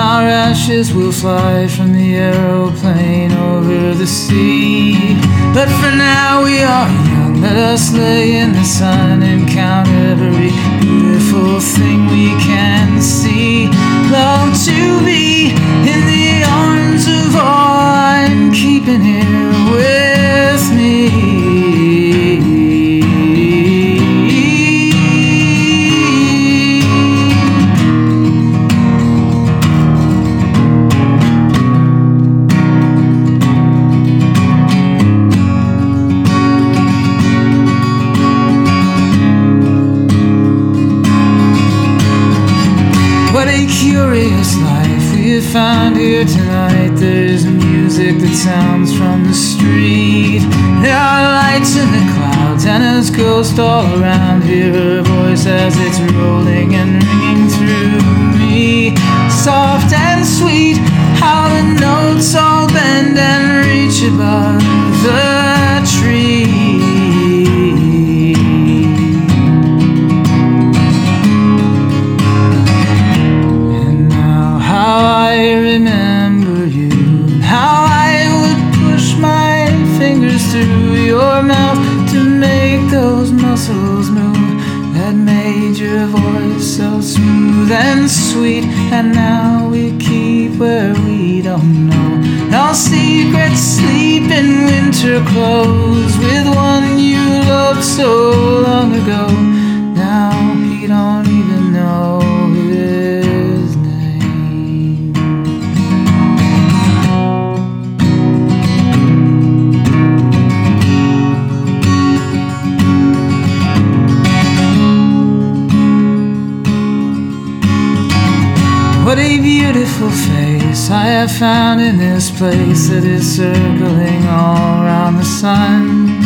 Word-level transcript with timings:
our 0.00 0.26
ashes 0.26 0.94
will 0.94 1.12
fly 1.12 1.68
from 1.68 1.92
the 1.92 2.16
aeroplane 2.16 3.32
over 3.32 3.94
the 3.94 4.06
sea. 4.06 5.14
But 5.52 5.68
for 5.68 5.92
now 5.94 6.42
we 6.42 6.62
are 6.62 6.88
young, 6.88 7.40
let 7.42 7.56
us 7.56 7.92
lay 7.92 8.36
in 8.36 8.52
the 8.52 8.64
sun 8.64 9.22
and 9.22 9.46
count 9.46 9.88
every 9.88 10.52
beautiful 10.80 11.60
thing 11.60 12.06
we 12.06 12.30
can 12.40 13.00
see. 13.00 13.69
Curious 43.70 44.56
life 44.58 45.14
we 45.14 45.40
found 45.40 45.96
here 45.96 46.24
tonight. 46.24 46.90
There's 46.96 47.46
music 47.46 48.18
that 48.18 48.34
sounds 48.34 48.96
from 48.96 49.24
the 49.24 49.32
street. 49.32 50.40
There 50.82 50.96
are 50.96 51.22
lights 51.42 51.76
in 51.76 51.88
the 51.92 52.04
clouds 52.14 52.66
and 52.66 52.82
there's 52.82 53.10
ghosts 53.10 53.58
all 53.58 53.86
around. 54.00 54.42
Hear 54.42 54.72
her 54.72 55.02
voice 55.02 55.46
muscles 83.60 84.08
move 84.10 84.94
that 84.94 85.14
made 85.14 85.76
your 85.76 86.06
voice 86.06 86.76
so 86.78 87.00
smooth 87.00 87.70
and 87.70 88.10
sweet. 88.10 88.64
And 88.90 89.12
now 89.12 89.68
we 89.68 89.98
keep 89.98 90.52
where 90.58 90.94
we 91.04 91.42
don't 91.42 91.88
know. 91.90 92.56
Our 92.56 92.74
secrets 92.74 93.60
sleep 93.60 94.30
in 94.30 94.64
winter 94.64 95.22
clothes 95.32 96.16
with 96.18 96.39
What 119.10 119.18
a 119.18 119.40
beautiful 119.40 120.08
face 120.08 120.88
I 120.88 121.06
have 121.06 121.32
found 121.32 121.80
in 121.80 121.98
this 121.98 122.30
place 122.30 122.90
that 122.90 123.02
is 123.02 123.26
circling 123.38 124.24
all 124.28 124.84
around 124.84 125.16
the 125.16 125.24
sun. 125.24 126.20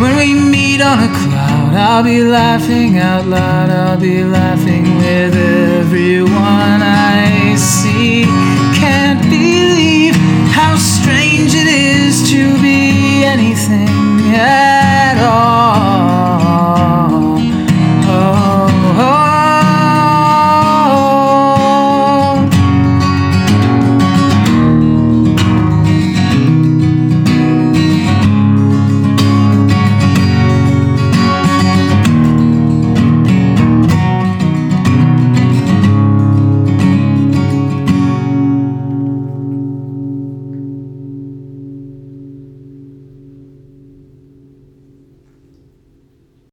When 0.00 0.16
we 0.16 0.34
meet 0.34 0.80
on 0.80 0.98
a 0.98 1.12
cloud, 1.14 1.74
I'll 1.76 2.02
be 2.02 2.24
laughing 2.24 2.98
out 2.98 3.24
loud. 3.24 3.70
I'll 3.70 4.00
be 4.00 4.24
laughing 4.24 4.96
with 4.96 5.36
everyone. 5.36 6.77